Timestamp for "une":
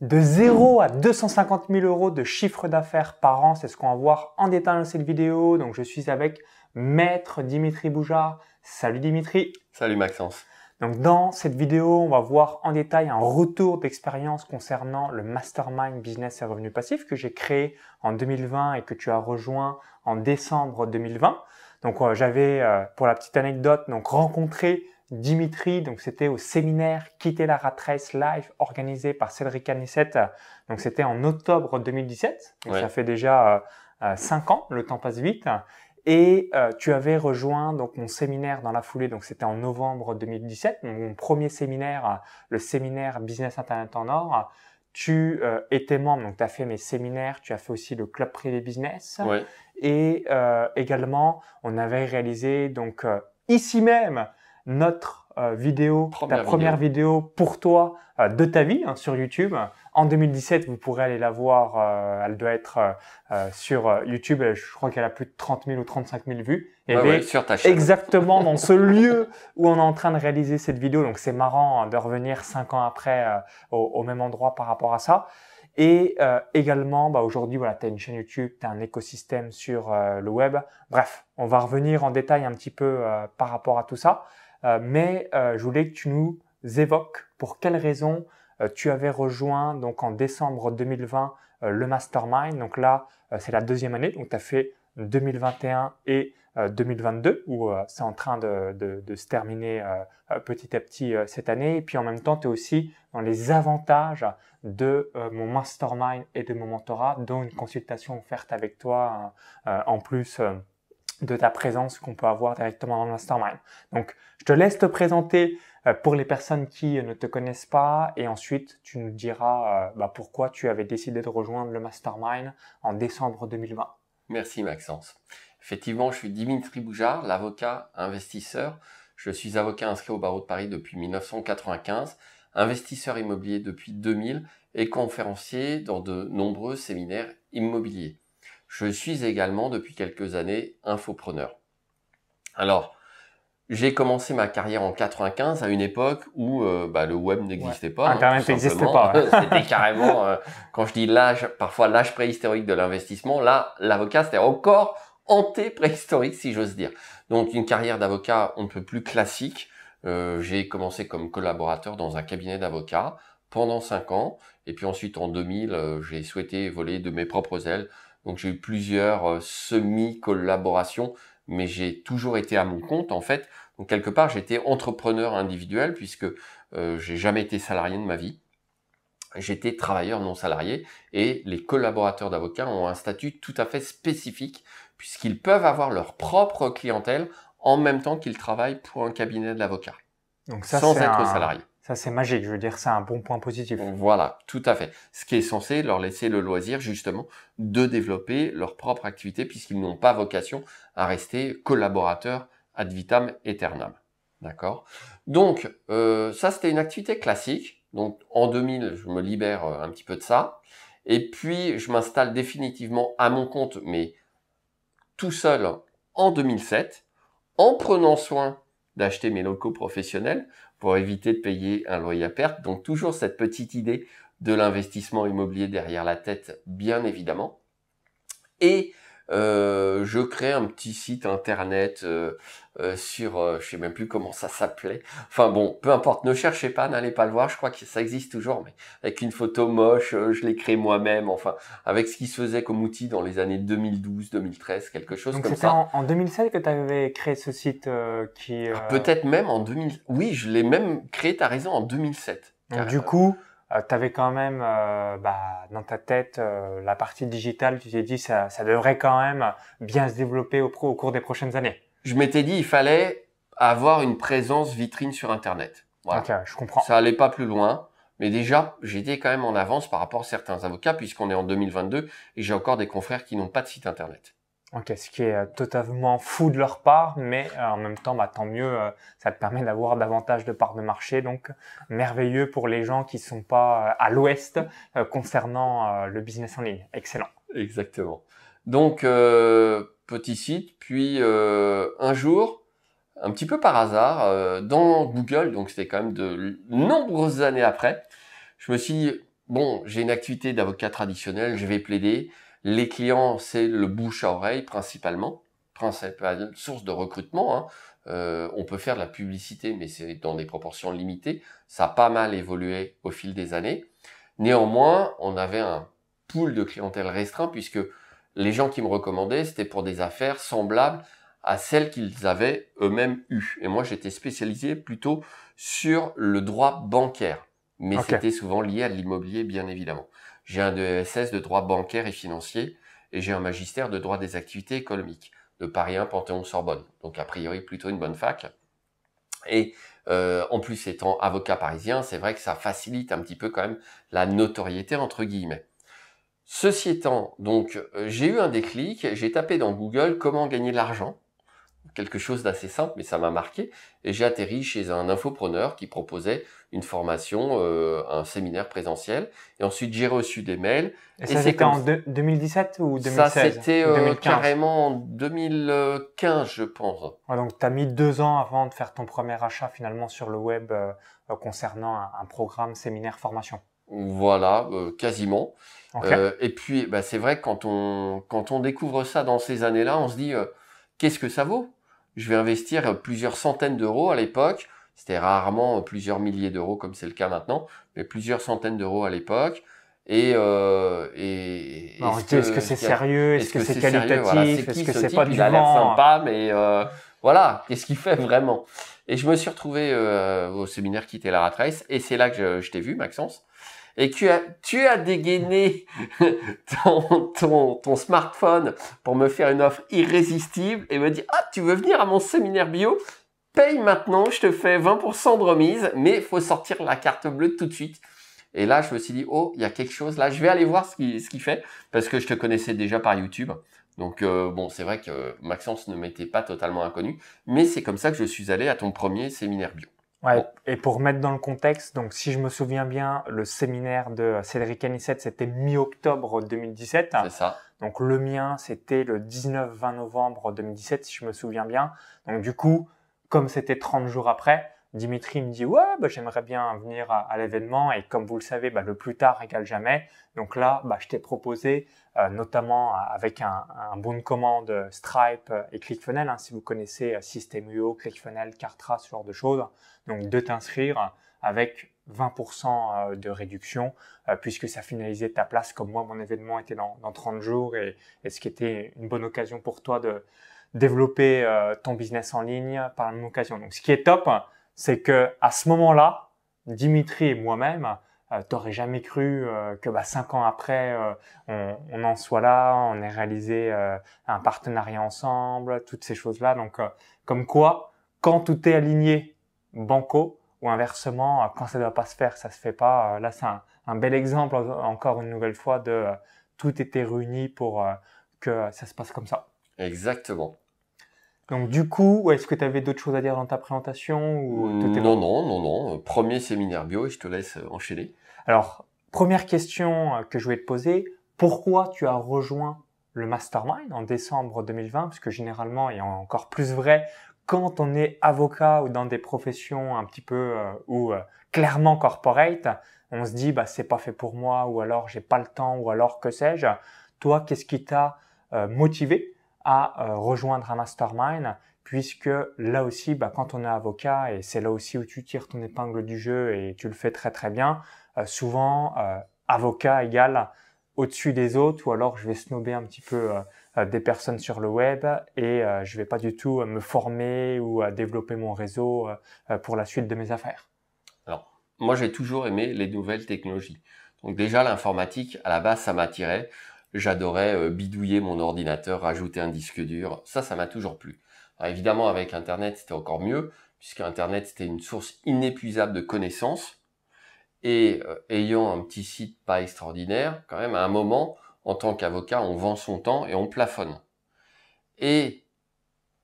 77.88-77.98, 107.42-107.52, 145.68-145.80, 157.52-157.66, 206.70-206.78, 239.20-239.32, 264.02-264.16, 300.02-300.10, 337.90-337.98, 356.70-356.82, 409.50-409.60, 468.96-469.08, 495.22-495.30, 564.66-564.80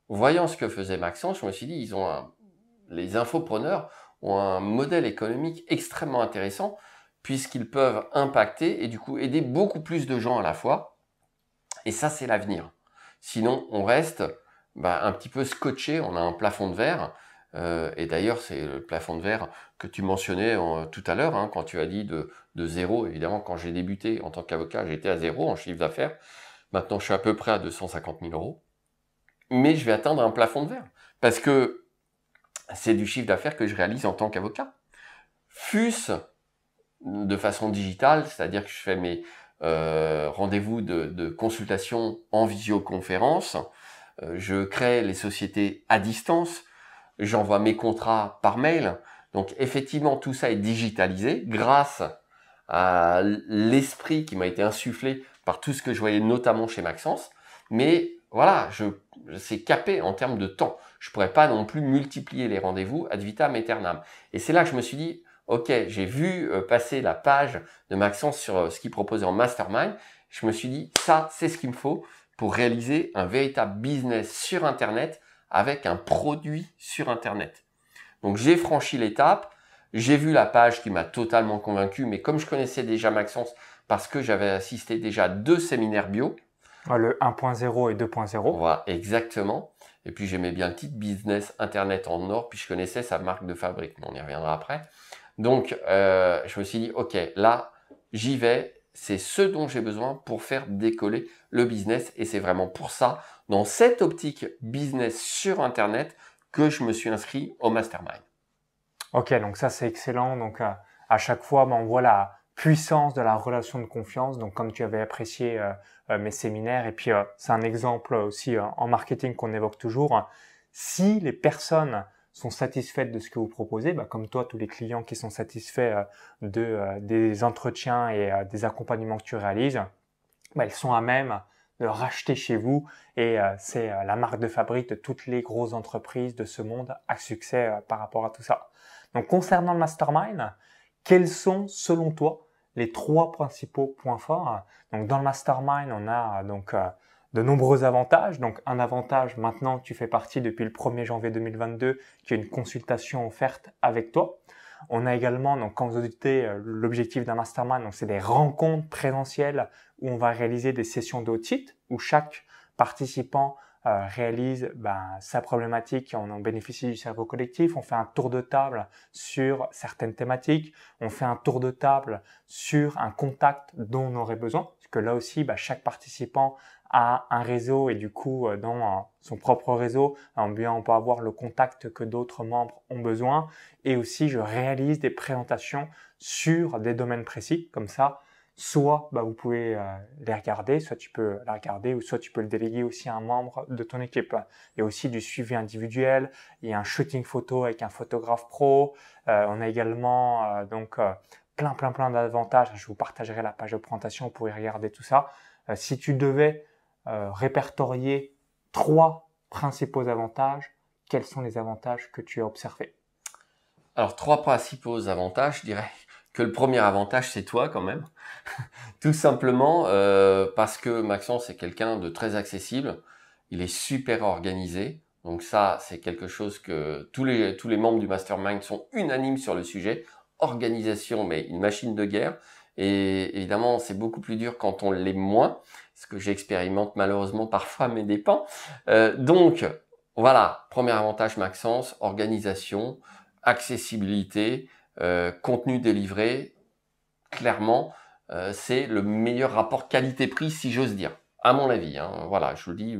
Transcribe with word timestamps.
voyant 0.09 0.47
ce 0.47 0.57
que 0.57 0.69
faisait 0.69 0.97
Maxence, 0.97 1.41
je 1.41 1.47
me 1.47 1.53
suis 1.53 1.67
dit, 1.67 1.77
ils 1.77 1.95
les 2.89 3.17
infopreneurs 3.17 3.91
ont 4.23 4.39
un 4.39 4.61
modèle 4.61 5.05
économique 5.05 5.65
extrêmement 5.69 6.23
intéressant 6.23 6.79
puisqu'ils 7.25 7.69
peuvent 7.69 8.07
impacter 8.13 8.85
et 8.85 8.89
du 8.89 9.01
coup 9.01 9.19
aider 9.19 9.41
beaucoup 9.41 9.81
plus 9.81 10.07
de 10.07 10.21
gens 10.21 10.39
à 10.39 10.43
la 10.43 10.55
fois. 10.55 10.99
Et 11.87 11.91
ça, 11.91 12.11
c'est 12.11 12.29
l'avenir. 12.29 12.71
Sinon, 13.21 13.67
on 13.71 13.85
reste 13.85 14.23
bah, 14.77 15.01
un 15.05 15.13
petit 15.13 15.29
peu 15.31 15.45
scotché, 15.45 16.01
on 16.01 16.15
a 16.17 16.21
un 16.21 16.33
plafond 16.33 16.71
de 16.71 16.77
verre, 16.77 17.13
Euh, 17.57 17.93
et 17.97 18.07
d'ailleurs, 18.07 18.41
c'est 18.41 18.67
le 18.67 18.85
plafond 18.85 19.17
de 19.17 19.23
verre 19.23 19.49
que 19.79 19.87
tu 19.87 20.03
mentionnais 20.03 20.57
tout 20.91 21.05
à 21.07 21.15
l'heure, 21.15 21.37
hein, 21.37 21.49
quand 21.53 21.63
tu 21.63 21.79
as 21.79 21.87
dit 21.87 22.05
de, 22.05 22.33
de 22.57 22.67
zéro. 22.67 23.07
Évidemment, 23.07 23.41
quand 23.41 23.57
j'ai 23.57 23.71
débuté 23.73 24.21
en 24.23 24.31
tant 24.33 24.43
qu'avocat, 24.43 24.85
j'étais 24.87 25.09
à 25.09 25.19
zéro 25.19 25.49
en 25.49 25.55
chiffre 25.57 25.79
d'affaires. 25.79 26.19
Maintenant, 26.73 26.99
je 26.99 27.05
suis 27.05 27.15
à 27.15 27.19
peu 27.19 27.37
près 27.37 27.53
à 27.53 27.61
250 27.61 28.21
000 28.23 28.33
euros. 28.33 28.65
Mais 29.51 29.77
je 29.77 29.85
vais 29.85 29.93
atteindre 29.93 30.23
un 30.23 30.33
plafond 30.33 30.65
de 30.65 30.71
verre. 30.71 30.87
Parce 31.21 31.39
que 31.39 31.87
c'est 32.75 32.95
du 32.95 33.07
chiffre 33.07 33.29
d'affaires 33.29 33.57
que 33.57 33.69
je 33.69 33.77
réalise 33.77 34.05
en 34.05 34.15
tant 34.15 34.31
qu'avocat. 34.31 34.75
Fût-ce 35.49 36.13
de 37.05 37.37
façon 37.37 37.69
digitale, 37.69 38.27
c'est-à-dire 38.27 38.65
que 38.65 38.71
je 38.71 38.77
fais 38.77 38.97
mes 38.97 39.23
euh, 39.63 40.29
rendez-vous 40.31 40.81
de, 40.81 41.29
consultation 41.29 42.19
en 42.33 42.47
visioconférence, 42.47 43.57
euh, 44.23 44.35
je 44.37 44.65
crée 44.65 45.03
les 45.03 45.15
sociétés 45.15 45.85
à 45.89 45.99
distance, 45.99 46.63
j'envoie 47.19 47.59
mes 47.59 47.77
contrats 47.77 48.39
par 48.43 48.59
mail. 48.59 48.99
Donc 49.33 49.55
effectivement, 49.59 50.17
tout 50.17 50.35
ça 50.35 50.51
est 50.51 50.57
digitalisé 50.57 51.43
grâce 51.47 52.03
à 52.69 53.23
l'esprit 53.23 54.25
qui 54.25 54.37
m'a 54.37 54.47
été 54.47 54.63
insufflé 54.63 55.25
par 55.45 55.61
tout 55.61 55.73
ce 55.73 55.83
que 55.83 55.93
je 55.93 56.01
voyais 56.01 56.21
notamment 56.21 56.69
chez 56.69 56.83
Maxence. 56.83 57.31
Mais 57.71 58.13
voilà, 58.31 58.69
je, 58.71 58.87
c'est 59.39 59.61
capé 59.61 60.01
en 60.01 60.13
termes 60.13 60.39
de 60.39 60.47
temps. 60.47 60.79
Je 60.99 61.11
pourrais 61.11 61.33
pas 61.33 61.49
non 61.49 61.65
plus 61.65 61.81
multiplier 61.81 62.49
les 62.49 62.59
rendez-vous 62.59 63.07
ad 63.11 63.23
vitam 63.23 63.55
aeternam. 63.55 64.01
Et 64.33 64.39
c'est 64.39 64.53
là 64.53 64.65
que 64.65 64.71
je 64.71 64.77
me 64.77 64.81
suis 64.81 64.97
dit, 64.97 65.23
ok, 65.47 65.71
j'ai 65.89 66.05
vu 66.05 66.51
euh, 66.51 66.61
passer 66.63 67.01
la 67.01 67.15
page 67.15 67.61
de 67.91 67.97
Maxence 67.97 68.39
sur 68.39 68.57
euh, 68.57 68.71
ce 68.71 68.81
qu'il 68.81 68.91
proposait 68.91 69.27
en 69.27 69.33
mastermind. 69.33 69.97
Je 70.31 70.47
me 70.47 70.53
suis 70.53 70.69
dit, 70.69 70.91
ça, 70.99 71.29
c'est 71.33 71.49
ce 71.49 71.59
qu'il 71.59 71.71
me 71.71 71.75
faut 71.75 72.05
pour 72.37 72.55
réaliser 72.55 73.11
un 73.15 73.27
véritable 73.27 73.81
business 73.81 74.37
sur 74.37 74.65
Internet 74.65 75.21
avec 75.51 75.87
un 75.87 75.97
produit 75.97 76.67
sur 76.79 77.09
Internet. 77.09 77.65
Donc 78.23 78.37
j'ai 78.37 78.57
franchi 78.57 78.99
l'étape, 78.99 79.55
j'ai 79.93 80.17
vu 80.17 80.33
la 80.33 80.47
page 80.47 80.83
qui 80.83 80.91
m'a 80.91 81.05
totalement 81.05 81.59
convaincu, 81.59 82.07
mais 82.07 82.21
comme 82.21 82.39
je 82.39 82.47
connaissais 82.47 82.83
déjà 82.83 83.11
Maxence, 83.11 83.55
parce 83.87 84.09
que 84.09 84.23
j'avais 84.23 84.49
assisté 84.49 84.99
déjà 84.99 85.25
à 85.25 85.29
deux 85.29 85.61
séminaires 85.61 86.09
bio. 86.09 86.35
Le 86.89 87.17
1.0 87.21 87.93
et 87.93 87.95
2.0. 87.95 88.59
Voilà, 88.59 88.83
exactement. 88.87 89.73
Et 90.07 90.13
puis 90.13 90.27
j'aimais 90.27 90.53
bien 90.53 90.69
le 90.69 90.75
titre 90.75 90.97
Business 90.97 91.55
Internet 91.59 92.09
en 92.09 92.29
or, 92.31 92.49
puis 92.49 92.59
je 92.59 92.67
connaissais 92.69 93.03
sa 93.03 93.19
marque 93.19 93.47
de 93.47 93.55
fabrique, 93.55 93.95
mais 93.99 94.07
on 94.11 94.15
y 94.15 94.21
reviendra 94.21 94.53
après. 94.53 94.83
Donc 95.39 95.77
euh, 95.89 96.43
je 96.47 96.59
me 96.61 96.65
suis 96.65 96.79
dit, 96.79 96.93
ok, 96.95 97.17
là, 97.37 97.73
j'y 98.13 98.37
vais, 98.37 98.75
c'est 98.93 99.19
ce 99.19 99.43
dont 99.43 99.67
j'ai 99.69 99.81
besoin 99.81 100.15
pour 100.25 100.43
faire 100.43 100.67
décoller 100.69 101.29
le 101.51 101.65
business, 101.65 102.13
et 102.17 102.25
c'est 102.25 102.39
vraiment 102.39 102.69
pour 102.69 102.91
ça, 102.91 103.23
dans 103.49 103.65
cette 103.65 104.03
optique 104.03 104.47
business 104.61 105.21
sur 105.21 105.61
Internet, 105.61 106.17
que 106.53 106.71
je 106.71 106.85
me 106.85 106.93
suis 106.93 107.11
inscrit 107.11 107.57
au 107.59 107.71
mastermind. 107.71 108.23
Ok, 109.13 109.35
donc 109.41 109.57
ça 109.57 109.71
c'est 109.71 109.89
excellent. 109.89 110.37
Donc 110.37 110.61
euh, 110.61 110.71
à 111.09 111.19
chaque 111.19 111.43
fois, 111.43 111.67
ben, 111.67 111.77
on 111.77 111.85
voit 111.85 112.03
la 112.03 112.33
puissance 112.55 113.15
de 113.15 113.23
la 113.23 113.35
relation 113.35 113.81
de 113.81 113.87
confiance. 113.87 114.39
Donc 114.39 114.55
comme 114.55 114.71
tu 114.71 114.85
avais 114.85 115.01
apprécié 115.01 115.59
euh, 115.59 116.19
mes 116.19 116.31
séminaires, 116.31 116.87
et 116.87 116.93
puis 116.93 117.11
c'est 117.37 117.53
un 117.53 117.63
exemple 117.63 118.15
aussi 118.15 118.57
en 118.59 118.87
marketing 118.87 119.35
qu'on 119.35 119.53
évoque 119.53 119.79
toujours. 119.79 120.29
Si 120.71 121.19
les 121.21 121.33
personnes 121.33 122.05
sont 122.35 122.51
satisfaites 122.51 123.11
de 123.11 123.19
ce 123.19 123.31
que 123.31 123.39
vous 123.39 123.49
proposez, 123.49 123.95
ben, 123.95 124.05
comme 124.05 124.29
toi, 124.29 124.45
tous 124.45 124.59
les 124.59 124.67
clients 124.67 125.03
qui 125.03 125.17
sont 125.17 125.31
satisfaits 125.31 126.05
de 126.43 126.99
des 127.01 127.43
entretiens 127.45 128.11
et 128.11 128.45
des 128.51 128.67
accompagnements 128.67 129.17
que 129.17 129.23
tu 129.25 129.37
réalises, 129.37 129.81
ben, 130.55 130.65
ils 130.65 130.71
sont 130.71 130.93
à 130.93 131.01
même 131.01 131.41
de 131.81 131.87
racheter 131.87 132.35
chez 132.35 132.57
vous 132.57 132.87
et 133.17 133.39
c'est 133.59 133.89
la 133.89 134.17
marque 134.17 134.39
de 134.39 134.49
fabrique 134.49 134.91
de 134.91 134.95
toutes 134.95 135.27
les 135.27 135.43
grosses 135.43 135.73
entreprises 135.73 136.35
de 136.37 136.45
ce 136.45 136.61
monde 136.61 136.95
à 137.09 137.17
succès 137.17 137.73
par 137.89 137.99
rapport 137.99 138.25
à 138.27 138.31
tout 138.31 138.43
ça. 138.43 138.69
Donc, 139.15 139.27
concernant 139.29 139.73
le 139.73 139.79
mastermind, 139.79 140.53
quels 141.05 141.29
sont, 141.29 141.69
selon 141.69 142.11
toi, 142.11 142.47
les 142.77 142.91
trois 142.91 143.31
principaux 143.31 143.95
points 143.99 144.19
forts? 144.19 144.63
Donc, 144.93 145.07
dans 145.07 145.19
le 145.19 145.25
mastermind, 145.25 145.93
on 145.93 146.09
a 146.09 146.43
donc 146.43 146.75
euh, 146.75 146.89
de 147.35 147.43
nombreux 147.43 147.85
avantages. 147.85 148.41
Donc, 148.41 148.61
un 148.65 148.79
avantage, 148.79 149.37
maintenant, 149.37 149.79
tu 149.81 149.93
fais 149.93 150.07
partie 150.07 150.41
depuis 150.41 150.65
le 150.65 150.71
1er 150.71 151.05
janvier 151.05 151.31
2022, 151.31 151.99
qui 152.25 152.35
est 152.35 152.37
une 152.37 152.49
consultation 152.49 153.27
offerte 153.27 153.71
avec 153.83 154.13
toi. 154.13 154.39
On 154.89 155.05
a 155.05 155.15
également, 155.15 155.57
donc, 155.57 155.75
quand 155.75 155.89
vous 155.89 155.97
auditez 155.97 156.47
euh, 156.47 156.61
l'objectif 156.65 157.25
d'un 157.25 157.35
mastermind, 157.35 157.83
donc 157.83 157.95
c'est 157.95 158.07
des 158.07 158.19
rencontres 158.19 158.89
présentielles 158.89 159.69
où 160.01 160.11
on 160.11 160.17
va 160.17 160.31
réaliser 160.31 160.73
des 160.73 160.85
sessions 160.85 161.23
d'audit 161.23 161.77
où 161.91 161.99
chaque 161.99 162.45
participant 162.77 163.57
euh, 163.87 164.07
réalise 164.07 164.71
ben, 164.77 164.99
sa 165.21 165.43
problématique, 165.43 166.15
on 166.17 166.31
en 166.31 166.41
bénéficie 166.41 166.87
du 166.87 166.97
cerveau 166.97 167.27
collectif, 167.27 167.77
on 167.77 167.83
fait 167.83 167.95
un 167.95 168.07
tour 168.15 168.31
de 168.31 168.41
table 168.41 168.89
sur 169.13 169.69
certaines 169.73 170.15
thématiques, 170.15 170.73
on 171.03 171.11
fait 171.11 171.27
un 171.27 171.37
tour 171.37 171.61
de 171.61 171.71
table 171.71 172.23
sur 172.47 172.97
un 172.97 173.11
contact 173.11 173.73
dont 173.75 174.07
on 174.07 174.17
aurait 174.17 174.37
besoin, 174.37 174.63
parce 174.63 174.89
que 174.91 174.99
là 175.01 175.15
aussi, 175.15 175.45
ben, 175.45 175.57
chaque 175.57 175.83
participant 175.83 176.57
a 176.91 177.27
un 177.31 177.43
réseau 177.43 177.91
et 177.91 177.95
du 177.95 178.11
coup, 178.11 178.49
euh, 178.49 178.57
dans 178.57 178.77
euh, 178.77 179.01
son 179.21 179.37
propre 179.37 179.75
réseau, 179.75 180.17
bien, 180.51 180.73
on 180.73 180.83
peut 180.83 180.93
avoir 180.93 181.21
le 181.21 181.33
contact 181.33 181.93
que 181.93 182.05
d'autres 182.05 182.45
membres 182.45 182.83
ont 182.91 183.01
besoin. 183.01 183.49
Et 183.85 183.97
aussi, 183.97 184.29
je 184.29 184.39
réalise 184.39 185.01
des 185.01 185.11
présentations 185.11 185.89
sur 186.19 186.79
des 186.79 186.95
domaines 186.95 187.25
précis, 187.25 187.69
comme 187.73 187.89
ça, 187.89 188.21
soit 188.55 189.09
bah, 189.13 189.23
vous 189.23 189.33
pouvez 189.33 189.75
euh, 189.75 189.83
les 190.21 190.35
regarder, 190.35 190.79
soit 190.79 190.97
tu 190.97 191.11
peux 191.11 191.41
la 191.47 191.55
regarder, 191.55 191.95
ou 191.95 192.01
soit 192.01 192.19
tu 192.19 192.31
peux 192.31 192.43
le 192.43 192.47
déléguer 192.47 192.83
aussi 192.85 193.09
à 193.09 193.15
un 193.15 193.21
membre 193.21 193.67
de 193.69 193.83
ton 193.83 194.01
équipe. 194.01 194.37
Il 194.77 194.81
y 194.81 194.83
a 194.83 194.85
aussi 194.85 195.09
du 195.09 195.21
suivi 195.21 195.55
individuel, 195.55 196.31
il 196.63 196.71
y 196.71 196.73
a 196.73 196.79
un 196.79 196.85
shooting 196.85 197.25
photo 197.25 197.65
avec 197.65 197.83
un 197.83 197.89
photographe 197.89 198.49
pro, 198.49 198.95
on 199.27 199.61
a 199.61 199.69
également 199.69 200.65
donc 200.67 201.01
plein 201.57 201.75
plein 201.75 201.93
plein 201.93 202.11
d'avantages. 202.11 202.71
Je 202.75 202.87
vous 202.87 202.95
partagerai 202.95 203.43
la 203.43 203.53
page 203.53 203.73
de 203.73 203.79
présentation, 203.79 204.27
vous 204.27 204.31
pourrez 204.31 204.53
regarder 204.53 204.91
tout 204.91 205.03
ça. 205.03 205.31
si 205.75 205.99
tu 205.99 206.15
devais 206.15 206.65
répertorier 207.07 208.35
trois 208.73 209.31
principaux 209.51 210.09
avantages, 210.09 210.75
quels 211.09 211.25
sont 211.25 211.41
les 211.41 211.59
avantages 211.59 212.11
que 212.13 212.21
tu 212.21 212.41
as 212.41 212.47
observés? 212.47 212.95
Alors 213.97 214.17
trois 214.17 214.43
principaux 214.43 215.09
avantages, 215.09 215.61
je 215.61 215.67
dirais 215.67 215.91
que 216.33 216.43
le 216.43 216.53
premier 216.53 216.79
avantage, 216.79 217.31
c'est 217.31 217.45
toi 217.45 217.69
quand 217.69 217.81
même. 217.81 218.05
Tout 219.01 219.13
simplement 219.13 219.85
euh, 219.87 220.49
parce 220.55 220.77
que 220.77 221.01
Maxence 221.01 221.49
est 221.49 221.57
quelqu'un 221.57 221.97
de 221.97 222.09
très 222.09 222.35
accessible, 222.35 223.01
il 223.51 223.63
est 223.63 223.73
super 223.73 224.23
organisé. 224.23 225.01
Donc 225.23 225.43
ça, 225.43 225.79
c'est 225.81 226.01
quelque 226.01 226.27
chose 226.27 226.59
que 226.59 227.09
tous 227.13 227.25
les, 227.25 227.57
tous 227.57 227.69
les 227.69 227.79
membres 227.79 228.01
du 228.01 228.09
mastermind 228.09 228.63
sont 228.63 228.87
unanimes 228.93 229.39
sur 229.39 229.55
le 229.55 229.63
sujet. 229.63 230.05
Organisation, 230.41 231.25
mais 231.25 231.43
une 231.43 231.61
machine 231.61 231.95
de 231.95 232.05
guerre. 232.05 232.37
Et 232.77 233.37
évidemment, 233.37 233.79
c'est 233.79 233.97
beaucoup 233.97 234.21
plus 234.21 234.37
dur 234.37 234.59
quand 234.59 234.83
on 234.83 234.91
l'est 234.91 235.13
moins, 235.13 235.61
ce 236.05 236.07
que 236.07 236.19
j'expérimente 236.19 236.97
malheureusement 236.97 237.47
parfois 237.47 237.87
à 237.87 237.89
mes 237.89 238.03
dépens. 238.03 238.45
Euh, 238.89 239.17
donc, 239.17 239.65
voilà, 240.17 240.67
premier 240.71 240.93
avantage 240.93 241.39
Maxence, 241.39 241.97
organisation, 242.01 242.99
accessibilité, 243.43 244.69
euh, 245.01 245.33
contenu 245.33 245.79
délivré, 245.79 246.55
clairement, 247.31 247.95
euh, 248.31 248.53
c'est 248.53 248.87
le 248.87 249.03
meilleur 249.03 249.53
rapport 249.53 249.89
qualité-prix, 249.89 250.51
si 250.51 250.73
j'ose 250.73 250.95
dire, 250.95 251.17
à 251.43 251.55
mon 251.55 251.71
avis. 251.71 251.97
Hein. 251.97 252.27
Voilà, 252.29 252.55
je 252.55 252.71
le 252.71 252.77
dis 252.77 252.99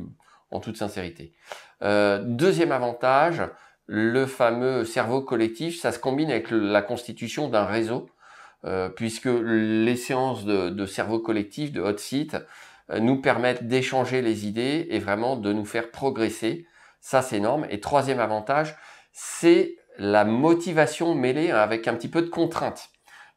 en 0.49 0.59
toute 0.59 0.77
sincérité. 0.77 1.33
Deuxième 1.81 2.71
avantage, 2.71 3.43
le 3.85 4.25
fameux 4.25 4.83
cerveau 4.83 5.21
collectif, 5.21 5.79
ça 5.79 5.91
se 5.91 5.99
combine 5.99 6.31
avec 6.31 6.49
la 6.49 6.81
constitution 6.81 7.49
d'un 7.49 7.65
réseau, 7.65 8.09
puisque 8.95 9.29
les 9.29 9.95
séances 9.95 10.45
de, 10.45 10.69
de, 10.69 10.85
cerveau 10.85 11.19
collectif, 11.19 11.71
de 11.71 11.81
hot 11.81 11.97
seat, 11.97 12.37
nous 12.99 13.21
permettent 13.21 13.67
d'échanger 13.67 14.21
les 14.21 14.45
idées 14.47 14.87
et 14.89 14.99
vraiment 14.99 15.35
de 15.35 15.51
nous 15.53 15.65
faire 15.65 15.91
progresser. 15.91 16.67
Ça, 16.99 17.21
c'est 17.21 17.37
énorme. 17.37 17.65
Et 17.69 17.79
troisième 17.79 18.19
avantage, 18.19 18.75
c'est 19.11 19.77
la 19.97 20.25
motivation 20.25 21.15
mêlée 21.15 21.51
avec 21.51 21.87
un 21.87 21.93
petit 21.93 22.09
peu 22.09 22.21
de 22.21 22.29
contrainte. 22.29 22.89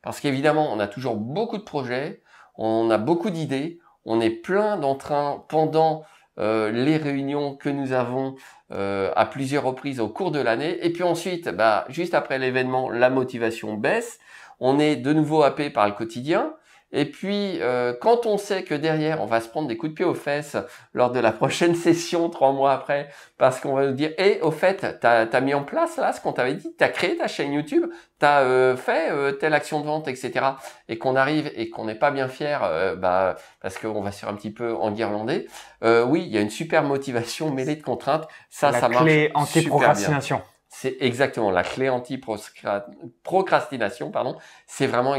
Parce 0.02 0.20
qu'évidemment, 0.20 0.72
on 0.72 0.80
a 0.80 0.88
toujours 0.88 1.16
beaucoup 1.16 1.58
de 1.58 1.62
projets, 1.62 2.22
on 2.56 2.90
a 2.90 2.98
beaucoup 2.98 3.30
d'idées, 3.30 3.78
on 4.04 4.20
est 4.20 4.30
plein 4.30 4.76
d'entrain 4.76 5.44
pendant 5.48 6.04
euh, 6.38 6.70
les 6.70 6.96
réunions 6.96 7.56
que 7.56 7.68
nous 7.68 7.92
avons 7.92 8.36
euh, 8.70 9.12
à 9.16 9.26
plusieurs 9.26 9.64
reprises 9.64 10.00
au 10.00 10.08
cours 10.08 10.30
de 10.30 10.40
l'année. 10.40 10.78
Et 10.84 10.92
puis 10.92 11.02
ensuite, 11.02 11.48
bah, 11.48 11.84
juste 11.88 12.14
après 12.14 12.38
l'événement, 12.38 12.90
la 12.90 13.10
motivation 13.10 13.74
baisse. 13.74 14.18
On 14.60 14.78
est 14.78 14.96
de 14.96 15.12
nouveau 15.12 15.42
happé 15.42 15.70
par 15.70 15.86
le 15.86 15.92
quotidien. 15.92 16.54
Et 16.92 17.04
puis, 17.04 17.60
euh, 17.60 17.92
quand 18.00 18.26
on 18.26 18.38
sait 18.38 18.62
que 18.62 18.74
derrière, 18.74 19.20
on 19.20 19.26
va 19.26 19.40
se 19.40 19.48
prendre 19.48 19.68
des 19.68 19.76
coups 19.76 19.90
de 19.90 19.96
pied 19.96 20.04
aux 20.04 20.14
fesses 20.14 20.56
lors 20.94 21.10
de 21.10 21.20
la 21.20 21.32
prochaine 21.32 21.74
session, 21.74 22.30
trois 22.30 22.52
mois 22.52 22.72
après, 22.72 23.08
parce 23.36 23.60
qu'on 23.60 23.74
va 23.74 23.86
nous 23.86 23.92
dire, 23.92 24.12
et 24.18 24.40
au 24.40 24.50
fait, 24.50 24.98
t'as 25.00 25.26
as 25.26 25.40
mis 25.40 25.54
en 25.54 25.64
place 25.64 25.96
là 25.96 26.12
ce 26.12 26.20
qu'on 26.20 26.32
t'avait 26.32 26.54
dit, 26.54 26.74
t'as 26.76 26.88
créé 26.88 27.16
ta 27.16 27.28
chaîne 27.28 27.52
YouTube, 27.52 27.84
t'as 28.18 28.42
euh, 28.42 28.76
fait 28.76 29.10
euh, 29.10 29.32
telle 29.32 29.54
action 29.54 29.80
de 29.80 29.86
vente, 29.86 30.06
etc. 30.08 30.44
Et 30.88 30.98
qu'on 30.98 31.16
arrive 31.16 31.50
et 31.54 31.70
qu'on 31.70 31.84
n'est 31.84 31.94
pas 31.94 32.10
bien 32.10 32.28
fier, 32.28 32.62
euh, 32.64 32.96
bah, 32.96 33.36
parce 33.60 33.78
qu'on 33.78 34.02
va 34.02 34.12
sur 34.12 34.28
un 34.28 34.34
petit 34.34 34.50
peu 34.50 34.74
en 34.74 34.90
guirlandais. 34.90 35.46
oui, 35.82 36.24
il 36.26 36.32
y 36.32 36.38
a 36.38 36.40
une 36.40 36.50
super 36.50 36.82
motivation 36.82 37.52
mêlée 37.52 37.76
de 37.76 37.82
contraintes. 37.82 38.28
Ça, 38.50 38.70
la 38.70 38.80
ça 38.80 38.88
clé 38.88 39.30
anti-procrastination. 39.34 40.42
c'est 40.68 40.96
exactement 41.00 41.50
la 41.50 41.62
clé 41.62 41.88
anti-procrastination, 41.88 44.10
pardon. 44.10 44.36
C'est 44.66 44.86
vraiment 44.86 45.14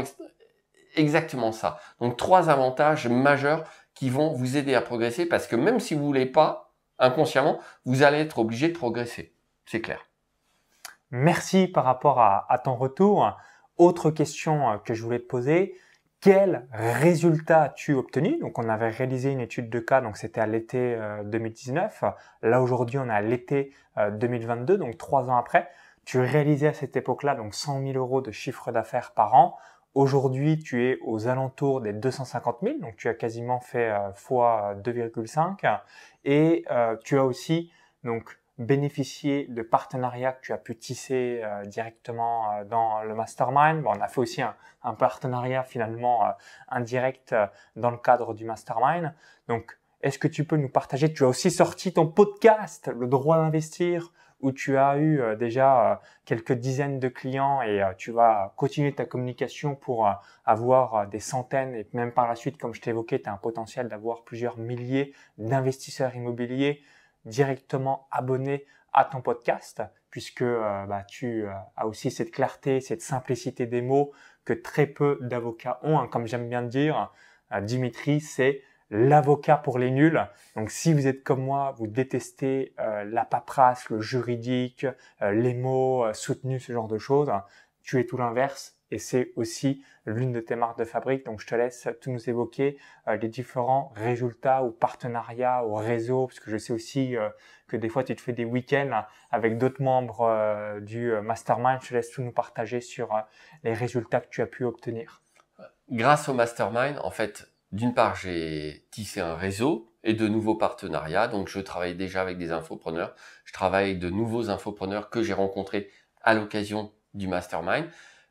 exactement 1.00 1.52
ça. 1.52 1.78
Donc 2.00 2.16
trois 2.16 2.48
avantages 2.50 3.08
majeurs 3.08 3.64
qui 3.94 4.10
vont 4.10 4.32
vous 4.32 4.56
aider 4.56 4.74
à 4.74 4.80
progresser 4.80 5.26
parce 5.26 5.46
que 5.46 5.56
même 5.56 5.80
si 5.80 5.94
vous 5.94 6.04
voulez 6.04 6.26
pas, 6.26 6.72
inconsciemment, 6.98 7.58
vous 7.84 8.02
allez 8.02 8.18
être 8.18 8.38
obligé 8.38 8.68
de 8.68 8.76
progresser. 8.76 9.34
C'est 9.66 9.80
clair. 9.80 10.06
Merci 11.10 11.66
par 11.66 11.84
rapport 11.84 12.20
à, 12.20 12.60
ton 12.62 12.76
retour. 12.76 13.36
Autre 13.76 14.10
question 14.10 14.70
euh, 14.70 14.76
que 14.78 14.94
je 14.94 15.02
voulais 15.02 15.18
te 15.18 15.26
poser, 15.26 15.76
quel 16.20 16.68
résultat 16.72 17.62
as-tu 17.62 17.94
obtenu? 17.94 18.38
Donc, 18.38 18.58
on 18.58 18.68
avait 18.68 18.90
réalisé 18.90 19.32
une 19.32 19.40
étude 19.40 19.70
de 19.70 19.80
cas, 19.80 20.02
donc 20.02 20.18
c'était 20.18 20.40
à 20.40 20.46
l'été 20.46 20.98
2019. 21.24 22.02
Euh, 22.02 22.10
Là, 22.42 22.60
aujourd'hui, 22.60 22.98
on 22.98 23.08
est 23.08 23.12
à 23.12 23.22
l'été 23.22 23.72
2022, 23.96 24.74
euh, 24.74 24.76
donc 24.76 24.98
trois 24.98 25.28
ans 25.30 25.36
après. 25.36 25.68
Tu 26.04 26.20
réalisais 26.20 26.68
à 26.68 26.74
cette 26.74 26.96
époque-là 26.96 27.34
donc 27.34 27.54
100 27.54 27.80
000 27.80 27.92
euros 27.94 28.20
de 28.20 28.30
chiffre 28.30 28.70
d'affaires 28.70 29.12
par 29.12 29.34
an. 29.34 29.56
Aujourd'hui, 29.94 30.58
tu 30.58 30.86
es 30.86 30.98
aux 31.02 31.26
alentours 31.28 31.80
des 31.80 31.92
250 31.92 32.58
000, 32.62 32.78
donc 32.78 32.96
tu 32.96 33.08
as 33.08 33.14
quasiment 33.14 33.60
fait 33.60 33.90
euh, 33.90 34.12
fois 34.12 34.74
2,5. 34.82 35.80
Et 36.24 36.64
tu 37.04 37.18
as 37.18 37.24
aussi 37.24 37.72
donc 38.04 38.40
bénéficier 38.60 39.46
de 39.48 39.62
partenariats 39.62 40.32
que 40.32 40.42
tu 40.42 40.52
as 40.52 40.58
pu 40.58 40.76
tisser 40.76 41.40
euh, 41.42 41.64
directement 41.64 42.52
euh, 42.52 42.64
dans 42.64 43.02
le 43.02 43.14
mastermind. 43.14 43.82
Bon, 43.82 43.92
on 43.96 44.00
a 44.00 44.06
fait 44.06 44.20
aussi 44.20 44.42
un, 44.42 44.54
partenariat 44.94 45.62
finalement 45.62 46.26
euh, 46.26 46.30
indirect 46.68 47.34
dans 47.76 47.90
le 47.90 47.96
cadre 47.96 48.34
du 48.34 48.44
mastermind. 48.44 49.14
Donc, 49.48 49.78
est-ce 50.02 50.18
que 50.18 50.28
tu 50.28 50.44
peux 50.44 50.56
nous 50.56 50.68
partager? 50.68 51.12
Tu 51.12 51.24
as 51.24 51.28
aussi 51.28 51.50
sorti 51.50 51.92
ton 51.92 52.06
podcast, 52.06 52.90
Le 52.94 53.06
droit 53.06 53.38
d'investir, 53.38 54.12
où 54.42 54.52
tu 54.52 54.76
as 54.76 54.98
eu 54.98 55.20
déjà 55.38 56.00
quelques 56.24 56.52
dizaines 56.52 56.98
de 56.98 57.08
clients 57.08 57.62
et 57.62 57.82
tu 57.98 58.10
vas 58.10 58.54
continuer 58.56 58.94
ta 58.94 59.04
communication 59.04 59.74
pour 59.74 60.08
avoir 60.44 61.06
des 61.08 61.20
centaines 61.20 61.74
et 61.74 61.86
même 61.92 62.12
par 62.12 62.28
la 62.28 62.34
suite, 62.34 62.58
comme 62.58 62.74
je 62.74 62.80
t'évoquais, 62.80 63.20
tu 63.20 63.28
as 63.28 63.32
un 63.32 63.36
potentiel 63.38 63.88
d'avoir 63.88 64.24
plusieurs 64.24 64.58
milliers 64.58 65.14
d'investisseurs 65.38 66.14
immobiliers 66.14 66.82
directement 67.24 68.08
abonné 68.10 68.66
à 68.92 69.04
ton 69.04 69.20
podcast, 69.20 69.82
puisque 70.10 70.42
euh, 70.42 70.86
bah, 70.86 71.04
tu 71.04 71.44
euh, 71.44 71.52
as 71.76 71.86
aussi 71.86 72.10
cette 72.10 72.30
clarté, 72.30 72.80
cette 72.80 73.02
simplicité 73.02 73.66
des 73.66 73.82
mots 73.82 74.12
que 74.44 74.52
très 74.52 74.86
peu 74.86 75.18
d'avocats 75.20 75.78
ont. 75.82 75.98
Hein. 75.98 76.08
Comme 76.08 76.26
j'aime 76.26 76.48
bien 76.48 76.62
dire, 76.62 77.12
euh, 77.52 77.60
Dimitri, 77.60 78.20
c'est 78.20 78.62
l'avocat 78.90 79.56
pour 79.56 79.78
les 79.78 79.90
nuls. 79.90 80.20
Donc 80.56 80.70
si 80.70 80.92
vous 80.92 81.06
êtes 81.06 81.22
comme 81.22 81.42
moi, 81.42 81.74
vous 81.78 81.86
détestez 81.86 82.74
la 82.78 83.24
paperasse, 83.24 83.88
le 83.90 84.00
juridique, 84.00 84.86
les 85.20 85.54
mots 85.54 86.12
soutenus, 86.12 86.66
ce 86.66 86.72
genre 86.72 86.88
de 86.88 86.98
choses, 86.98 87.30
tu 87.82 87.98
es 88.00 88.04
tout 88.04 88.16
l'inverse 88.16 88.80
et 88.90 88.98
c'est 88.98 89.32
aussi 89.36 89.82
l'une 90.06 90.32
de 90.32 90.40
tes 90.40 90.56
marques 90.56 90.78
de 90.78 90.84
fabrique. 90.84 91.24
Donc 91.24 91.40
je 91.40 91.46
te 91.46 91.54
laisse 91.54 91.88
tout 92.00 92.10
nous 92.10 92.28
évoquer 92.28 92.78
euh, 93.08 93.16
les 93.16 93.28
différents 93.28 93.92
résultats 93.94 94.62
ou 94.62 94.70
partenariats 94.70 95.64
ou 95.64 95.74
réseaux, 95.74 96.26
parce 96.26 96.40
que 96.40 96.50
je 96.50 96.56
sais 96.56 96.72
aussi 96.72 97.16
euh, 97.16 97.28
que 97.68 97.76
des 97.76 97.88
fois 97.88 98.04
tu 98.04 98.14
te 98.16 98.20
fais 98.20 98.32
des 98.32 98.44
week-ends 98.44 99.04
avec 99.30 99.58
d'autres 99.58 99.82
membres 99.82 100.22
euh, 100.22 100.80
du 100.80 101.12
mastermind. 101.22 101.80
Je 101.82 101.88
te 101.88 101.94
laisse 101.94 102.10
tout 102.10 102.22
nous 102.22 102.32
partager 102.32 102.80
sur 102.80 103.10
les 103.62 103.72
résultats 103.72 104.20
que 104.20 104.28
tu 104.28 104.42
as 104.42 104.46
pu 104.46 104.64
obtenir. 104.64 105.22
Grâce 105.90 106.28
au 106.28 106.34
mastermind, 106.34 106.98
en 107.02 107.10
fait, 107.10 107.49
d'une 107.72 107.94
part, 107.94 108.16
j'ai 108.16 108.86
tissé 108.90 109.20
un 109.20 109.34
réseau 109.34 109.92
et 110.02 110.14
de 110.14 110.28
nouveaux 110.28 110.56
partenariats. 110.56 111.28
Donc 111.28 111.48
je 111.48 111.60
travaille 111.60 111.94
déjà 111.94 112.22
avec 112.22 112.38
des 112.38 112.52
infopreneurs. 112.52 113.14
Je 113.44 113.52
travaille 113.52 113.96
de 113.96 114.10
nouveaux 114.10 114.50
infopreneurs 114.50 115.10
que 115.10 115.22
j'ai 115.22 115.34
rencontrés 115.34 115.90
à 116.22 116.34
l'occasion 116.34 116.92
du 117.14 117.28
mastermind 117.28 117.86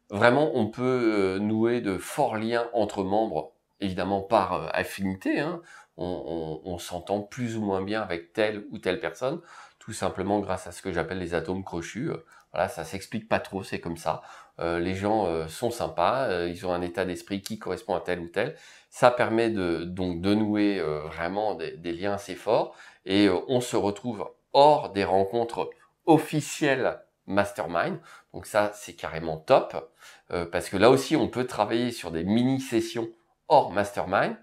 vraiment, 0.10 0.52
on 0.56 0.68
peut 0.68 1.38
euh, 1.38 1.40
nouer 1.40 1.82
de 1.82 1.98
forts 1.98 2.38
liens 2.38 2.68
entre 2.74 3.04
membres, 3.04 3.54
évidemment 3.80 4.22
par 4.22 4.54
euh, 4.54 4.68
affinité. 4.74 5.40
Hein. 5.40 5.62
On, 6.02 6.78
s'entend 6.78 7.20
plus 7.20 7.58
ou 7.58 7.62
moins 7.62 7.82
bien 7.82 8.02
avec 8.02 8.32
telle 8.32 8.66
ou 8.72 8.78
telle 8.78 9.02
personne, 9.02 9.42
tout 9.80 9.94
simplement 9.94 10.40
grâce 10.40 10.68
à 10.68 10.72
ce 10.72 10.82
que 10.82 10.92
j'appelle 10.92 11.20
les 11.20 11.34
atomes 11.34 11.64
crochus. 11.64 12.12
Voilà, 12.52 12.68
ça 12.68 12.84
s'explique 12.84 13.28
pas 13.28 13.40
trop, 13.40 13.64
c'est 13.64 13.80
comme 13.80 13.98
ça. 13.98 14.22
Euh, 14.60 14.80
les 14.80 14.96
gens 14.96 15.48
sont 15.48 15.72
sympas, 15.72 16.46
ils 16.46 16.66
ont 16.66 16.74
un 16.74 16.82
état 16.82 17.06
d'esprit 17.06 17.42
qui 17.42 17.60
correspond 17.60 17.96
à 17.96 18.02
tel 18.02 18.20
ou 18.20 18.28
tel. 18.28 18.56
Ça 18.90 19.12
permet 19.12 19.50
de 19.50 19.84
donc 19.84 20.22
de 20.22 20.34
nouer 20.34 20.82
vraiment 20.82 21.56
des, 21.56 21.94
liens 21.94 22.14
assez 22.14 22.36
forts 22.36 22.76
et 23.06 23.30
on 23.48 23.62
se 23.62 23.76
retrouve 23.76 24.30
hors 24.54 24.92
des 24.92 25.04
rencontres 25.04 25.70
officielles 26.06 27.00
mastermind. 27.30 28.00
Donc 28.34 28.46
ça, 28.46 28.72
c'est 28.74 28.94
carrément 28.94 29.38
top, 29.38 29.92
euh, 30.32 30.46
parce 30.46 30.70
que 30.70 30.76
là 30.78 30.90
aussi, 30.90 31.16
on 31.16 31.30
peut 31.30 31.46
travailler 31.46 31.92
sur 31.92 32.12
des 32.12 32.24
mini-sessions 32.24 33.10
hors 33.48 33.72
mastermind. 33.72 34.36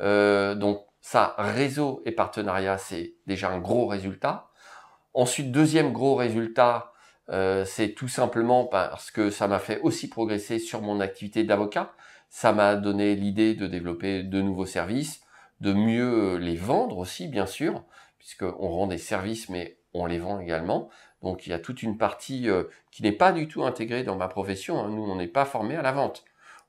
Euh, 0.00 0.54
donc 0.54 0.84
ça, 1.00 1.34
réseau 1.36 2.02
et 2.06 2.12
partenariat, 2.12 2.78
c'est 2.78 3.14
déjà 3.26 3.50
un 3.50 3.58
gros 3.58 3.86
résultat. 3.86 4.47
Ensuite, 5.18 5.50
deuxième 5.50 5.92
gros 5.92 6.14
résultat, 6.14 6.92
euh, 7.28 7.64
c'est 7.64 7.88
tout 7.88 8.06
simplement 8.06 8.66
parce 8.66 9.10
que 9.10 9.30
ça 9.30 9.48
m'a 9.48 9.58
fait 9.58 9.80
aussi 9.80 10.08
progresser 10.08 10.60
sur 10.60 10.80
mon 10.80 11.00
activité 11.00 11.42
d'avocat. 11.42 11.92
Ça 12.28 12.52
m'a 12.52 12.76
donné 12.76 13.16
l'idée 13.16 13.56
de 13.56 13.66
développer 13.66 14.22
de 14.22 14.40
nouveaux 14.40 14.64
services, 14.64 15.20
de 15.60 15.72
mieux 15.72 16.36
les 16.36 16.54
vendre 16.54 16.98
aussi, 16.98 17.26
bien 17.26 17.46
sûr, 17.46 17.82
puisqu'on 18.20 18.68
rend 18.68 18.86
des 18.86 18.96
services, 18.96 19.48
mais 19.48 19.80
on 19.92 20.06
les 20.06 20.20
vend 20.20 20.38
également. 20.38 20.88
Donc 21.20 21.48
il 21.48 21.50
y 21.50 21.52
a 21.52 21.58
toute 21.58 21.82
une 21.82 21.98
partie 21.98 22.48
euh, 22.48 22.62
qui 22.92 23.02
n'est 23.02 23.10
pas 23.10 23.32
du 23.32 23.48
tout 23.48 23.64
intégrée 23.64 24.04
dans 24.04 24.14
ma 24.14 24.28
profession. 24.28 24.78
Hein. 24.78 24.88
Nous, 24.88 25.02
on 25.02 25.16
n'est 25.16 25.26
pas 25.26 25.46
formé 25.46 25.74
à 25.74 25.82
la 25.82 25.90
vente. 25.90 26.24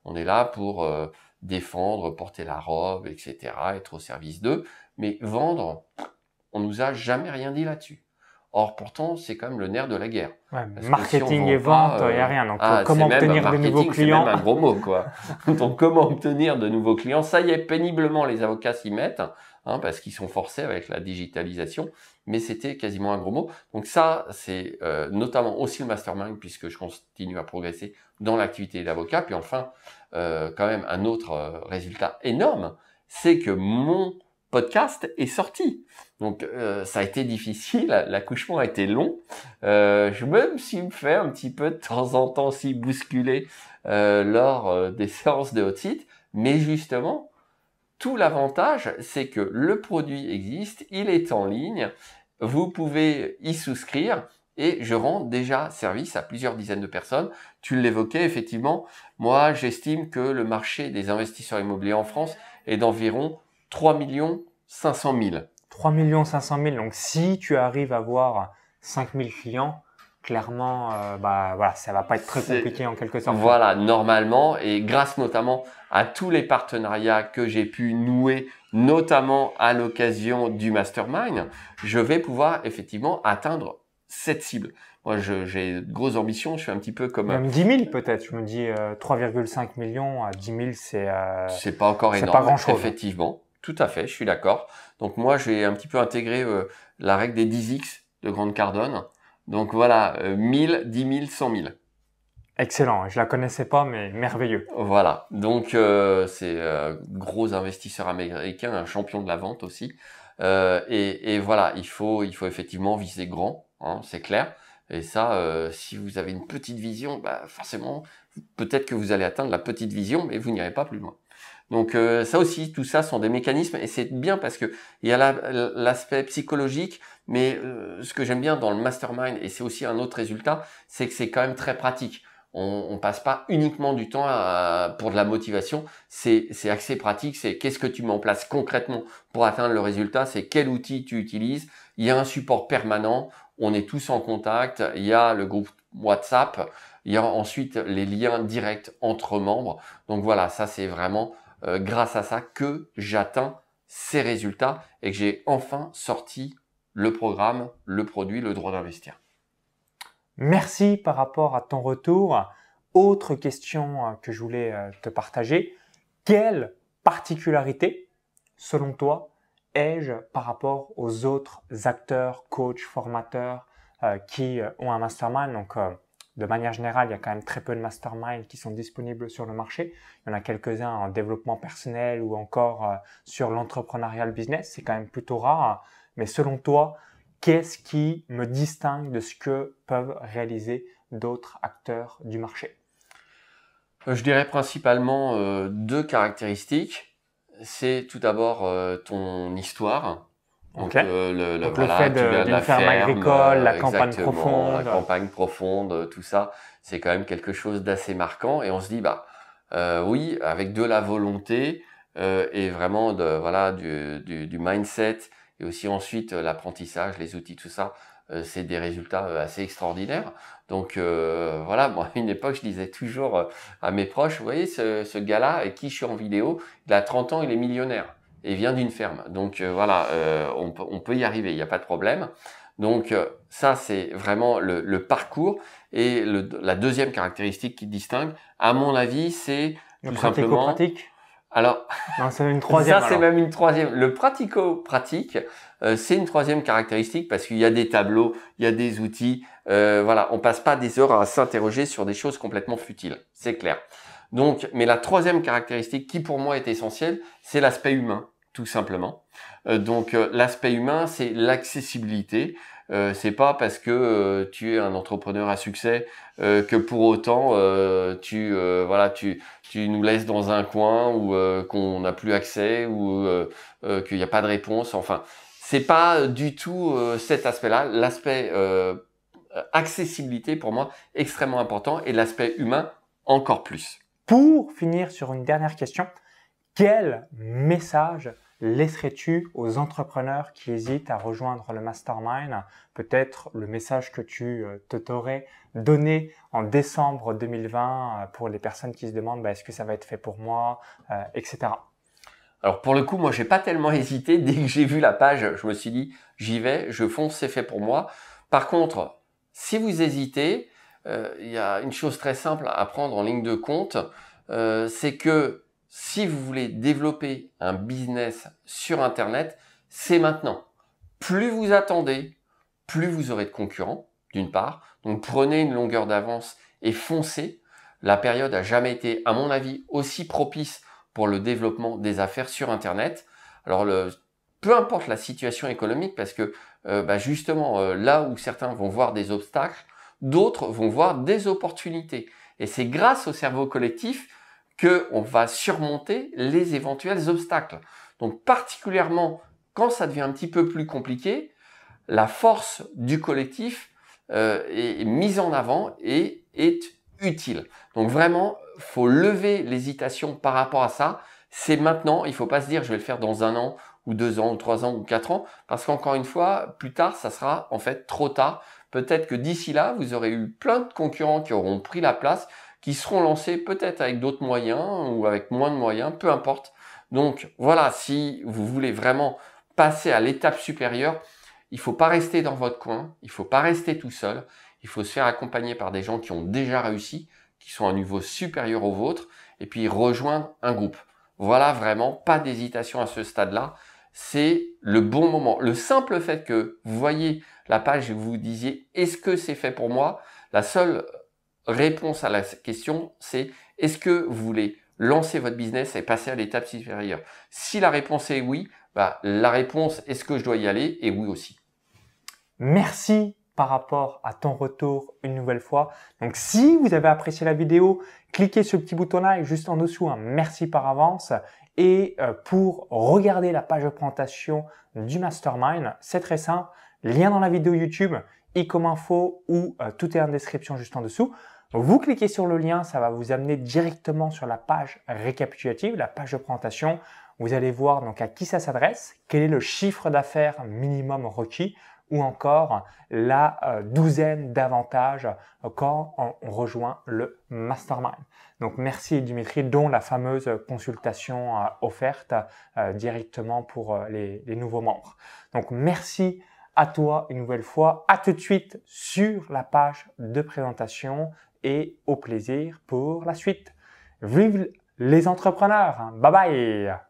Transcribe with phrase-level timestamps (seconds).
[0.06, 1.06] On est là pour euh,
[1.44, 4.64] défendre, porter la robe, etc., être au service d'eux.
[4.98, 5.84] Mais vendre,
[6.52, 8.04] on nous a jamais rien dit là-dessus.
[8.52, 10.32] Or, pourtant, c'est quand même le nerf de la guerre.
[10.52, 12.46] marketing et vente, il n'y a rien.
[12.46, 15.06] Donc, ah, comment obtenir de nouveaux clients C'est même un gros mot, quoi.
[15.48, 17.22] Donc, comment obtenir de nouveaux clients?
[17.22, 19.22] Ça y est, péniblement, les avocats s'y mettent,
[19.66, 21.90] hein, parce qu'ils sont forcés avec la digitalisation
[22.30, 23.50] mais c'était quasiment un gros mot.
[23.74, 28.84] Donc ça, c'est euh, notamment aussi le mastermind, puisque je continue à progresser dans l'activité
[28.84, 29.24] d'avocat.
[29.24, 29.72] Puis enfin,
[30.14, 34.14] euh, quand même, un autre euh, résultat énorme, c'est que mon
[34.52, 35.86] podcast est sorti.
[36.20, 36.46] Donc
[36.84, 39.20] ça a été difficile, l'accouchement a été long.
[39.62, 43.48] je me suis fait un petit peu de temps en temps aussi bousculer
[43.86, 47.30] lors des séances de hot site, mais justement,
[48.00, 51.92] tout l'avantage, c'est que le produit existe, il est en ligne,
[52.40, 57.30] vous pouvez y souscrire et je rends déjà service à plusieurs dizaines de personnes.
[57.62, 58.86] Tu l'évoquais effectivement,
[59.18, 62.36] moi j'estime que le marché des investisseurs immobiliers en France
[62.68, 63.38] est d'environ
[63.70, 64.00] 3
[64.68, 65.36] 500 000.
[65.70, 65.94] 3
[66.26, 68.52] 500 000, donc si tu arrives à avoir
[68.82, 69.82] 5 000 clients,
[70.24, 73.38] clairement, euh, bah voilà, ça va pas être très compliqué en quelque sorte.
[73.38, 79.74] Voilà, normalement, et grâce notamment à tous les partenariats que j'ai pu nouer, notamment à
[79.74, 81.48] l'occasion du mastermind,
[81.84, 84.74] je vais pouvoir effectivement atteindre cette cible.
[85.06, 86.58] Moi, j'ai de grosses ambitions.
[86.58, 88.26] Je suis un petit peu comme même 10 000 peut-être.
[88.26, 92.32] Je me dis 3,5 euh, millions à 10 000, c'est euh, c'est pas encore énorme.
[92.32, 92.76] Pas grand chose.
[92.76, 94.08] Effectivement, tout à fait.
[94.08, 94.68] Je suis d'accord.
[95.00, 96.66] Donc moi, j'ai un petit peu intégré euh,
[97.00, 99.04] la règle des 10x de Grande Cardone.
[99.48, 101.70] Donc voilà, 1000, 10 000, 100 000.
[102.60, 104.68] Excellent, je la connaissais pas, mais merveilleux.
[104.76, 109.94] Voilà, donc euh, c'est euh, gros investisseur américain, un champion de la vente aussi.
[110.42, 114.54] Euh, et, et, voilà, il faut, il faut effectivement viser grand, hein, c'est clair.
[114.90, 118.04] Et ça, euh, si vous avez une petite vision, bah forcément,
[118.58, 121.16] peut-être que vous allez atteindre la petite vision, mais vous n'irez pas plus loin.
[121.72, 124.72] Donc euh, ça aussi, tout ça sont des mécanismes et c'est bien parce que
[125.04, 125.18] il y a
[125.76, 130.00] l'aspect psychologique, mais euh, ce que j'aime bien dans le mastermind et c'est aussi un
[130.00, 132.24] autre résultat, c'est que c'est quand même très pratique.
[132.54, 137.36] On, on passe pas uniquement du temps à, pour de la motivation, c'est assez pratique.
[137.36, 141.06] C'est qu'est-ce que tu mets en place concrètement pour atteindre le résultat, c'est quel outil
[141.06, 141.70] tu utilises?
[141.98, 143.30] Il y a un support permanent,
[143.60, 144.82] on est tous en contact.
[144.96, 146.72] Il y a le groupe WhatsApp,
[147.06, 149.80] il y a ensuite les liens directs entre membres.
[150.08, 155.18] Donc voilà, ça c'est vraiment euh, grâce à ça que j'atteins ces résultats et que
[155.18, 156.56] j'ai enfin sorti
[156.94, 159.20] le programme, le produit, le droit d'investir.
[160.38, 162.44] Merci par rapport à ton retour.
[162.94, 165.76] Autre question euh, que je voulais euh, te partager.
[166.26, 168.10] Quelle particularité,
[168.56, 169.30] selon toi,
[169.74, 173.66] ai-je par rapport aux autres acteurs, coachs, formateurs
[174.28, 175.66] qui ont un mastermind?
[176.40, 179.30] De manière générale, il y a quand même très peu de masterminds qui sont disponibles
[179.30, 179.94] sur le marché.
[180.26, 184.72] Il y en a quelques-uns en développement personnel ou encore euh, sur l'entrepreneurial business.
[184.74, 185.84] C'est quand même plutôt rare.
[186.16, 186.98] Mais selon toi,
[187.42, 192.78] qu'est-ce qui me distingue de ce que peuvent réaliser d'autres acteurs du marché?
[194.08, 197.18] Euh, Je dirais principalement euh, deux caractéristiques.
[197.62, 198.60] C'est tout d'abord
[199.04, 200.29] ton histoire
[200.78, 204.86] donc, euh, le, le, le fait de, la ferme, agricole, la campagne profonde.
[204.86, 206.52] La campagne profonde, tout ça,
[206.82, 208.62] c'est quand même quelque chose d'assez marquant.
[208.62, 209.26] Et on se dit, bah
[209.74, 211.84] euh, oui, avec de la volonté
[212.18, 215.20] euh, et vraiment de voilà du, du, du mindset
[215.60, 217.94] et aussi ensuite euh, l'apprentissage, les outils, tout ça,
[218.32, 220.32] euh, c'est des résultats assez extraordinaires.
[220.70, 223.50] Donc voilà, moi à une époque, je disais toujours
[223.82, 226.94] à mes proches, vous voyez, ce, ce gars-là avec qui je suis en vidéo, il
[226.94, 229.24] a 30 ans, il est millionnaire et vient d'une ferme.
[229.30, 231.84] Donc euh, voilà, euh, on, peut, on, peut y arriver, il n'y a pas de
[231.84, 232.30] problème.
[232.78, 235.60] Donc euh, ça, c'est vraiment le, le, parcours.
[235.92, 240.64] Et le, la deuxième caractéristique qui distingue, à mon avis, c'est tout simplement...
[240.66, 241.10] pratique
[241.52, 241.88] alors,
[242.30, 243.00] c'est une troisième.
[243.00, 243.96] Ça, c'est même une troisième.
[243.96, 245.40] Le pratico-pratique,
[245.96, 249.44] c'est une troisième caractéristique parce qu'il y a des tableaux, il y a des outils.
[249.70, 253.18] Euh, voilà, on passe pas des heures à s'interroger sur des choses complètement futiles.
[253.34, 253.78] C'est clair.
[254.32, 259.24] Donc, mais la troisième caractéristique qui pour moi est essentielle, c'est l'aspect humain, tout simplement.
[259.68, 262.56] Euh, donc, euh, l'aspect humain, c'est l'accessibilité.
[262.92, 266.08] Euh, c'est pas parce que euh, tu es un entrepreneur à succès
[266.40, 267.50] que pour autant
[268.22, 268.54] tu
[268.88, 271.36] voilà tu tu nous laisses dans un coin ou
[271.68, 273.28] qu'on n'a plus accès ou
[274.08, 274.94] qu'il n'y a pas de réponse.
[274.94, 275.24] Enfin,
[275.60, 277.84] c'est pas du tout cet aspect-là.
[277.84, 278.54] L'aspect
[279.74, 282.90] accessibilité pour moi extrêmement important et l'aspect humain
[283.26, 284.00] encore plus.
[284.30, 286.06] Pour finir sur une dernière question,
[286.76, 292.64] quel message laisserais-tu aux entrepreneurs qui hésitent à rejoindre le mastermind?
[292.94, 297.80] Peut-être le message que tu euh, te t'aurais donné en décembre 2020
[298.22, 300.38] euh, pour les personnes qui se demandent bah, est-ce que ça va être fait pour
[300.38, 301.72] moi, euh, etc.
[302.62, 304.38] Alors pour le coup, moi j'ai pas tellement hésité.
[304.38, 307.48] Dès que j'ai vu la page, je me suis dit j'y vais, je fonce, c'est
[307.48, 308.12] fait pour moi.
[308.52, 310.70] Par contre, si vous hésitez,
[311.06, 313.98] il y a une chose très simple à prendre en ligne de compte,
[314.50, 319.58] euh, c'est que si vous voulez développer un business sur Internet,
[319.90, 320.66] c'est maintenant.
[321.20, 322.38] Plus vous attendez,
[322.88, 324.84] plus vous aurez de concurrents, d'une part.
[325.04, 327.62] Donc prenez une longueur d'avance et foncez.
[328.02, 330.82] La période a jamais été, à mon avis, aussi propice
[331.14, 333.26] pour le développement des affaires sur Internet.
[333.66, 333.86] Alors
[334.62, 336.54] peu importe la situation économique, parce que
[336.86, 339.86] euh, bah justement là où certains vont voir des obstacles,
[340.22, 342.30] d'autres vont voir des opportunités.
[342.60, 344.28] Et c'est grâce au cerveau collectif
[344.80, 347.80] qu'on va surmonter les éventuels obstacles.
[348.20, 349.42] Donc particulièrement
[349.74, 351.54] quand ça devient un petit peu plus compliqué,
[352.08, 353.92] la force du collectif
[354.32, 356.82] euh, est mise en avant et est
[357.22, 357.66] utile.
[357.96, 361.22] Donc vraiment, faut lever l'hésitation par rapport à ça.
[361.50, 364.14] C'est maintenant, il faut pas se dire je vais le faire dans un an ou
[364.14, 367.30] deux ans ou trois ans ou quatre ans, parce qu'encore une fois, plus tard, ça
[367.30, 368.64] sera en fait trop tard.
[368.92, 372.48] Peut-être que d'ici là, vous aurez eu plein de concurrents qui auront pris la place,
[372.82, 376.74] qui seront lancés peut-être avec d'autres moyens ou avec moins de moyens, peu importe.
[377.12, 379.38] Donc voilà, si vous voulez vraiment
[379.76, 381.22] passer à l'étape supérieure,
[381.72, 384.46] il faut pas rester dans votre coin, il faut pas rester tout seul,
[384.82, 387.90] il faut se faire accompagner par des gens qui ont déjà réussi, qui sont à
[387.90, 389.28] un niveau supérieur au vôtre,
[389.60, 390.98] et puis rejoindre un groupe.
[391.38, 393.76] Voilà vraiment pas d'hésitation à ce stade-là
[394.14, 395.60] c'est le bon moment.
[395.60, 399.56] Le simple fait que vous voyez la page et vous vous disiez est-ce que c'est
[399.56, 400.22] fait pour moi?
[400.52, 401.06] La seule
[401.68, 406.36] réponse à la question, c'est est-ce que vous voulez lancer votre business et passer à
[406.36, 407.22] l'étape supérieure?
[407.50, 410.98] Si la réponse est oui, bah, la réponse est-ce que je dois y aller?
[411.02, 411.58] Et oui aussi.
[412.58, 415.92] Merci par rapport à ton retour une nouvelle fois.
[416.22, 419.76] Donc si vous avez apprécié la vidéo, cliquez sur le petit bouton là juste en
[419.76, 421.34] dessous, un merci par avance.
[421.82, 424.66] Et euh, pour regarder la page de présentation
[424.96, 426.68] du Mastermind, c'est très simple,
[427.04, 428.16] lien dans la vidéo YouTube,
[428.54, 431.34] i comme info ou euh, tout est en description juste en dessous.
[431.72, 436.10] Vous cliquez sur le lien, ça va vous amener directement sur la page récapitulative, la
[436.10, 437.00] page de présentation.
[437.40, 441.78] Vous allez voir donc à qui ça s'adresse, quel est le chiffre d'affaires minimum requis
[442.12, 445.28] ou encore la euh, douzaine d'avantages
[445.66, 448.16] euh, quand on, rejoint le mastermind.
[448.60, 452.34] Donc merci Dimitri, dont la fameuse consultation euh, offerte
[452.96, 455.18] directement pour les, nouveaux membres.
[455.54, 456.42] Donc merci
[456.76, 458.06] à toi une nouvelle fois.
[458.08, 461.32] À tout de suite sur la page de présentation
[461.64, 463.74] et au plaisir pour la suite.
[464.22, 466.12] Vive les entrepreneurs.
[466.14, 467.09] Bye bye.